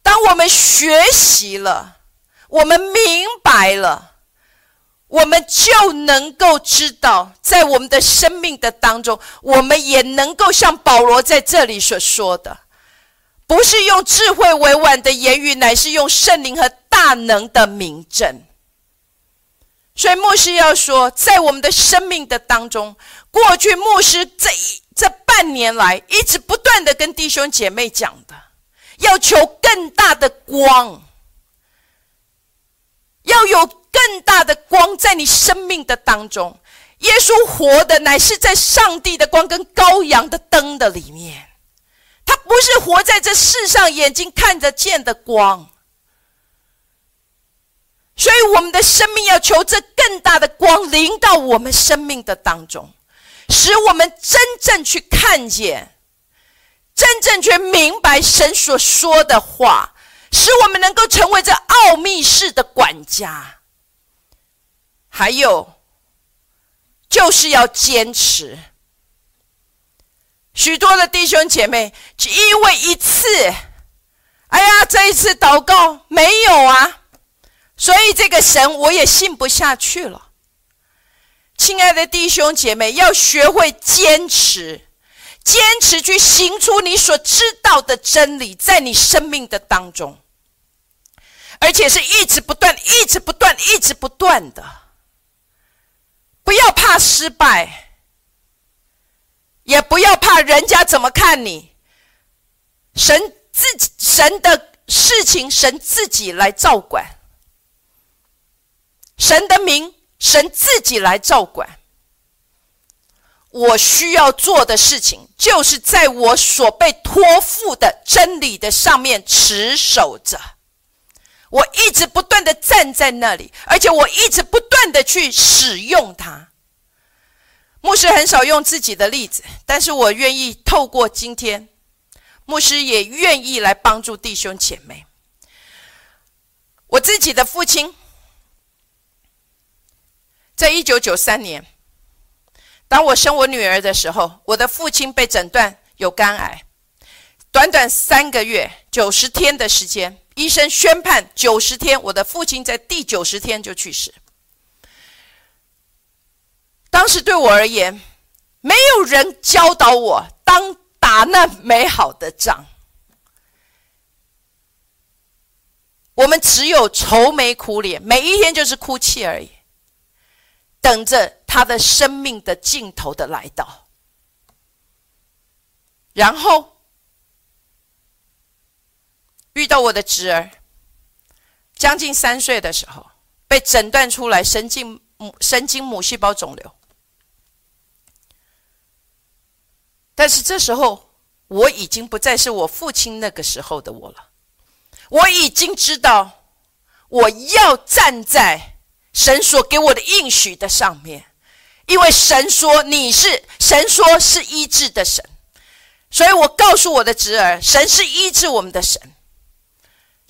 [0.02, 2.00] 当我们学习了，
[2.48, 4.11] 我们明白了，
[5.12, 12.60] 我们就能够知道，在我们的生命的当中，我们也能够像保罗在这里所说的，
[13.46, 18.42] 不是用智慧委婉的言语，乃是用圣灵和大能的明证。
[19.94, 22.96] 所以牧师要说，在我们的生命的当中，
[23.30, 28.34] 过去牧师这一这半年来，一直不断的跟弟兄姐妹讲的，
[29.00, 31.02] 要求更大的光，
[33.24, 33.81] 要有。
[33.92, 36.58] 更大的光在你生命的当中，
[36.98, 41.50] 耶稣活的乃是在上帝的光跟羔羊的灯的里面，
[42.24, 45.68] 他不是活在这世上眼睛看得见的光，
[48.16, 52.92] 所以我们的生命要求这更大的光临到我们生命的当中，
[53.48, 55.94] 使我们真正去看见，
[56.94, 59.94] 真正去明白神所说的话，
[60.30, 63.58] 使我们能够成为这奥秘式的管家。
[65.14, 65.74] 还有，
[67.10, 68.58] 就是要坚持。
[70.54, 71.92] 许多的弟兄姐妹，
[72.24, 73.28] 因为一次，
[74.46, 77.02] 哎呀，这一次祷告没有啊，
[77.76, 80.30] 所以这个神我也信不下去了。
[81.58, 84.88] 亲爱的弟兄姐妹，要学会坚持，
[85.44, 90.18] 坚持去行出你所知道的真理，在你生命的当中，
[91.60, 94.81] 而且是一直不断、一直不断、一直不断的。
[96.44, 97.94] 不要怕失败，
[99.64, 101.76] 也不要怕人家怎么看你。
[102.94, 107.04] 神自己神的事情，神自己来照管；
[109.16, 111.78] 神的名，神自己来照管。
[113.50, 120.40] 我需要做的事情，就是在我所被托付的真理的上面持守着。
[121.52, 126.48] 我一直不断的站在那里，而且我一直不断的去使用它。
[127.82, 131.68] 牧师很少用自己的例子，但是我愿意透过今天，
[132.46, 135.04] 牧师也愿意来帮助弟兄姐妹。
[136.86, 137.94] 我自己的父亲，
[140.56, 141.66] 在一九九三年，
[142.88, 146.64] 当我生我女儿的时候，我的父亲被诊断有肝癌，
[147.50, 150.21] 短短三个月九十天的时间。
[150.34, 154.14] 医生宣判九十天，我的父亲在第九十天就去世。
[156.90, 158.00] 当时对我而言，
[158.60, 162.64] 没有人教导我当打那美好的仗，
[166.14, 169.50] 我们只有愁眉苦脸，每一天就是哭泣而已，
[170.80, 173.88] 等着他的生命的尽头的来到，
[176.14, 176.71] 然后。
[179.54, 180.50] 遇到我的侄儿，
[181.74, 183.10] 将近三岁的时候，
[183.46, 186.74] 被诊断出来神经母神经母细胞肿瘤。
[190.14, 191.10] 但是这时候，
[191.48, 194.30] 我已经不再是我父亲那个时候的我了。
[195.08, 196.44] 我已经知道，
[197.08, 198.76] 我要站在
[199.12, 201.26] 神所给我的应许的上面，
[201.86, 205.22] 因为神说你是神说是医治的神，
[206.10, 209.14] 所以我告诉我的侄儿，神是医治我们的神。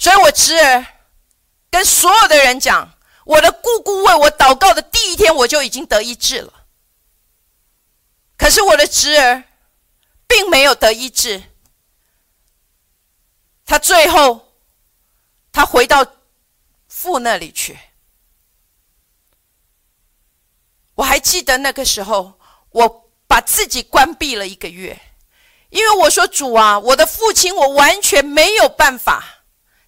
[0.02, 0.84] 所以我侄儿
[1.70, 2.92] 跟所有的人讲，
[3.24, 6.66] 我的姑姑为我祷告的第一天，我就已经得医治了。
[8.36, 9.44] 可是我的侄儿
[10.26, 11.40] 并没有得医治，
[13.64, 14.52] 他最后
[15.52, 16.04] 他回到
[16.88, 17.78] 父那里去。
[20.96, 22.40] 我还记得那个时候，
[22.70, 25.00] 我把自己关闭了一个月，
[25.70, 29.41] 因为我说主啊，我的父亲我完全没有办法。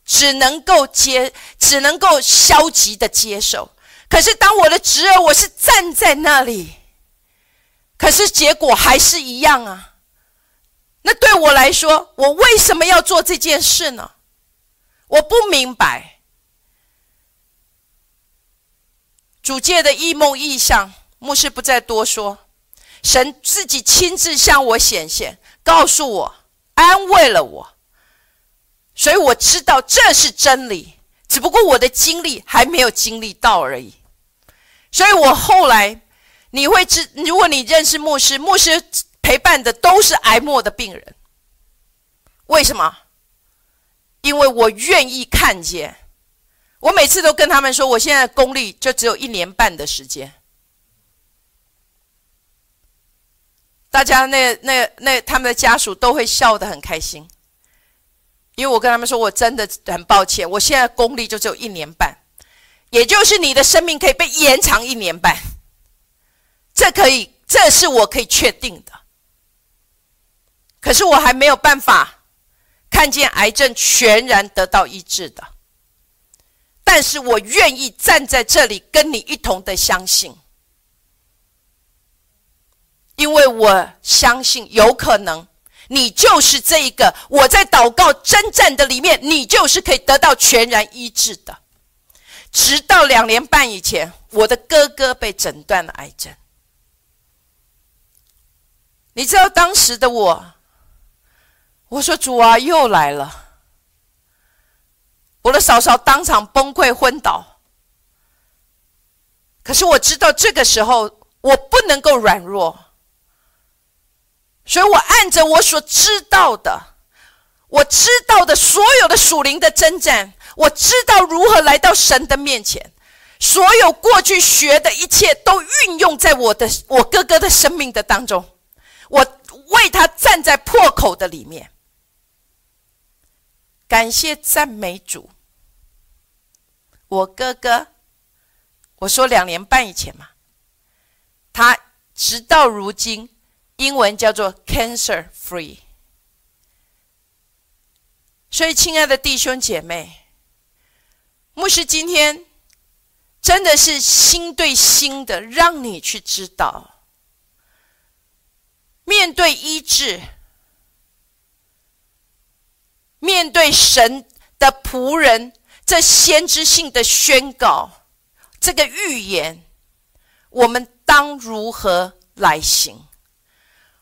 [0.04, 3.70] 只能够接，只能够消极的接受。
[4.08, 6.74] 可是当我的侄儿，我是站在那里，
[7.96, 9.94] 可是结果还是一样啊。
[11.02, 14.12] 那对我来说，我为什么要做这件事呢？
[15.08, 16.20] 我不明白。
[19.42, 22.38] 主界的异梦异象，牧师不再多说。
[23.02, 26.34] 神自己亲自向我显现，告诉我，
[26.74, 27.73] 安慰了我。
[28.94, 30.94] 所以我知道这是真理，
[31.28, 33.94] 只不过我的经历还没有经历到而已。
[34.92, 36.00] 所以我后来
[36.50, 38.82] 你会知，如果你认识牧师，牧师
[39.20, 41.14] 陪伴的都是癌末的病人。
[42.46, 42.98] 为什么？
[44.20, 45.96] 因为我愿意看见。
[46.80, 50.32] 我每次都跟他们说，我现在功力就只有一年半的时间。
[53.90, 57.28] 大家那那那他们的家属都会笑得很开心。
[58.56, 62.16] 因为我跟他们说，我真的很抱歉，我现在功力就只有一年半，
[62.90, 65.36] 也就是你的生命可以被延长一年半。
[66.72, 68.92] 这可以，这是我可以确定的。
[70.80, 72.24] 可是我还没有办法
[72.90, 75.42] 看见癌症全然得到医治的，
[76.84, 80.36] 但是我愿意站在这里跟你一同的相信，
[83.16, 85.46] 因为我相信有可能
[85.88, 91.58] 你就是这一个我在祷告征战的里面，你就是可以得到全然医治的。
[92.50, 96.32] 直到两年半以前，我的哥哥被诊断了癌症，
[99.14, 100.54] 你知道当时的我。
[101.88, 103.44] 我说：“主啊，又来了！”
[105.42, 107.60] 我的嫂嫂当场崩溃昏倒。
[109.62, 111.02] 可是我知道这个时候
[111.40, 112.83] 我不能够软弱，
[114.66, 116.96] 所以我按着我所知道的，
[117.68, 122.92] 我知道的所有的属灵的征战，我知道如何来到神的面前，
[123.38, 128.58] 所有过去学的一切都运用在我的我哥哥的生命的当中，
[129.08, 129.38] 我
[129.68, 131.70] 为他站在破口的里面。
[133.86, 135.30] 感谢赞美主，
[137.08, 137.88] 我哥哥，
[138.96, 140.30] 我说两年半以前嘛，
[141.52, 141.76] 他
[142.14, 143.28] 直到如今，
[143.76, 145.78] 英文叫做 cancer free。
[148.50, 150.28] 所以，亲爱的弟兄姐妹，
[151.54, 152.44] 牧师今天
[153.40, 157.04] 真的是心对心的，让你去知道，
[159.04, 160.20] 面对医治。
[163.18, 165.54] 面对神的仆人，
[165.86, 168.06] 这先知性的宣告，
[168.60, 169.64] 这个预言，
[170.50, 173.08] 我们当如何来行？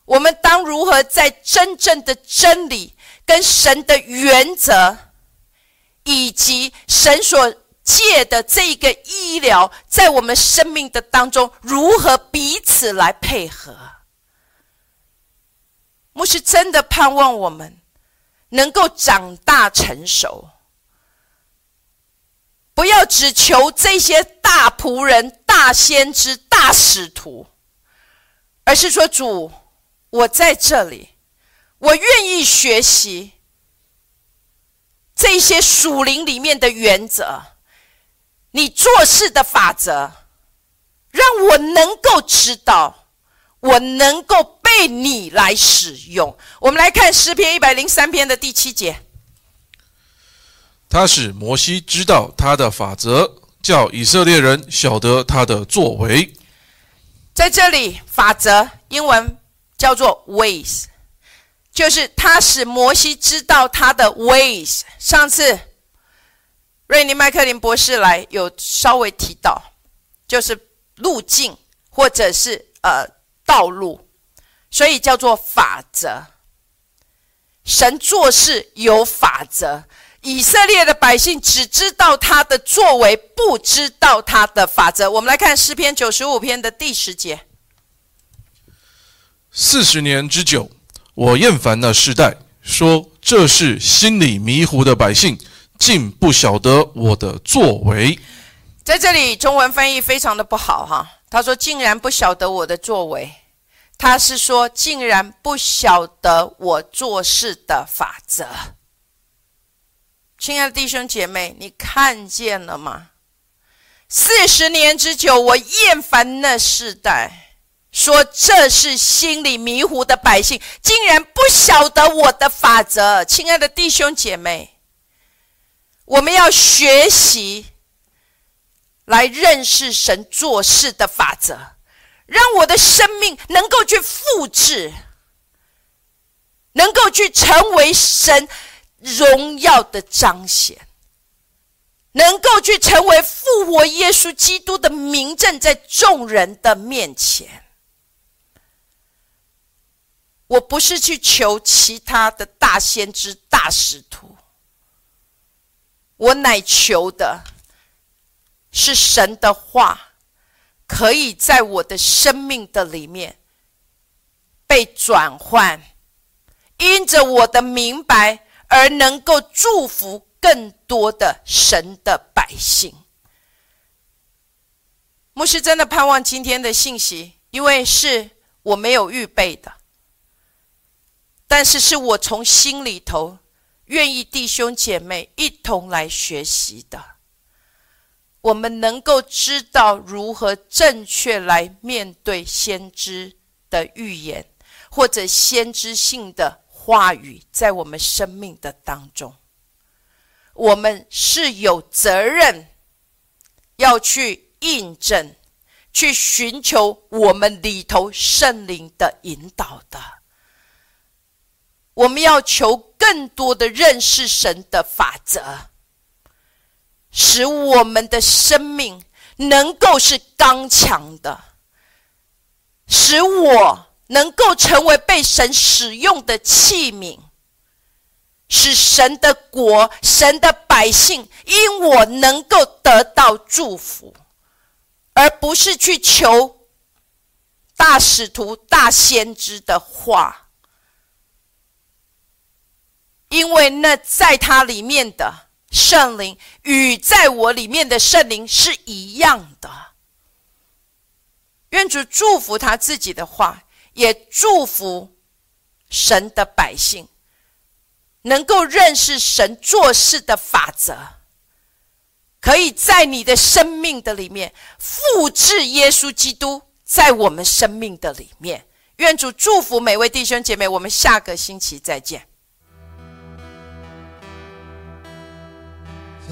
[0.05, 2.95] 我们当如何在真正的真理、
[3.25, 4.97] 跟神的原则，
[6.03, 13.77] 以及神所借的这个医疗，在我们生命的当中，如何彼此来配合？
[16.13, 17.79] 牧师真的盼望我们。
[18.55, 20.47] 能够长大成熟，
[22.75, 27.47] 不要只求这些大仆人、大先知、大使徒，
[28.63, 29.51] 而是说：主，
[30.13, 31.09] 我在这里，
[31.77, 33.33] 我愿意学习
[35.15, 37.41] 这些属灵里面的原则，
[38.51, 40.11] 你做事的法则，
[41.11, 43.09] 让我能够知道，
[43.59, 44.59] 我能够。
[44.73, 46.35] 被你来使用。
[46.59, 49.03] 我们来看诗篇一百零三篇的第七节。
[50.89, 56.33] 他使摩西知道他的法则，叫以色列人晓得他的作为。
[57.35, 59.37] 在这里，法则英文
[59.77, 60.85] 叫做 ways，
[61.71, 64.81] 就是他使摩西知道他的 ways。
[64.99, 65.59] 上次
[66.87, 69.61] 瑞尼麦克林博士来有稍微提到，
[70.27, 71.57] 就是路径
[71.89, 73.07] 或者是呃
[73.45, 74.09] 道路。
[74.71, 76.25] 所以叫做法则。
[77.63, 79.83] 神做事有法则，
[80.21, 85.11] 以色列的百姓只知道他的作为，不知道他的法则。
[85.11, 87.45] 我们来看诗篇九十五篇的第十节：
[89.55, 90.67] 四十年之久，
[91.13, 95.37] 我厌烦了世代，说这是心里迷糊的百姓，
[95.77, 98.17] 竟不晓得我的作为。
[98.83, 101.07] 在这里，中文翻译非常的不好哈。
[101.29, 103.31] 他说：“竟然不晓得我的作为。”
[103.95, 108.47] 他是说，竟然不晓得我做事的法则。
[110.39, 113.09] 亲爱的弟兄姐妹，你看见了吗？
[114.09, 117.52] 四十年之久，我厌烦那世代，
[117.93, 123.23] 说这是心里迷糊的百姓，竟然不晓得我的法则。
[123.23, 124.79] 亲爱的弟兄姐妹，
[126.05, 127.67] 我们要学习
[129.05, 131.57] 来认识神做事的法则。
[132.25, 134.91] 让我的生命能够去复制，
[136.71, 138.47] 能够去成为神
[138.97, 140.87] 荣耀的彰显，
[142.13, 147.62] 能够去成为复活耶稣基督的名证，在众人的面前。
[150.53, 154.35] 我不是去求其他的大先知、大使徒，
[156.17, 157.43] 我乃求的
[158.71, 160.09] 是神的话。
[160.85, 163.39] 可以在我的生命的里面
[164.67, 165.81] 被转换，
[166.77, 172.93] 因着我的明白而能够祝福更多的神的百姓。
[175.33, 178.29] 牧师真的盼望今天的信息，因为是
[178.61, 179.73] 我没有预备的，
[181.55, 183.37] 但是是我从心里头
[183.85, 186.99] 愿意弟兄姐妹一同来学习的。
[188.41, 193.37] 我们能够知道如何正确来面对先知
[193.69, 194.43] 的预言，
[194.89, 199.35] 或者先知性的话语，在我们生命的当中，
[200.55, 202.67] 我们是有责任
[203.75, 205.35] 要去印证、
[205.91, 210.22] 去寻求我们里头圣灵的引导的。
[211.93, 215.41] 我们要求更多的认识神的法则。
[217.15, 219.03] 使我们的生命
[219.35, 221.43] 能够是刚强的，
[222.87, 227.19] 使我能够成为被神使用的器皿，
[228.49, 234.15] 使神的国、神的百姓因我能够得到祝福，
[235.13, 236.67] 而不是去求
[237.77, 240.42] 大使徒、大先知的话，
[243.33, 245.49] 因为那在他里面的。
[245.71, 249.71] 圣灵与在我里面的圣灵是一样的。
[251.71, 253.63] 愿主祝福他自己的话，
[253.93, 255.17] 也祝福
[255.89, 257.07] 神的百姓，
[258.21, 260.95] 能够认识神做事的法则，
[262.39, 268.67] 可以在你的生命的里面复制耶稣基督在我们生命的里面。
[268.97, 272.27] 愿主祝福每位弟兄姐妹，我们下个星期再见。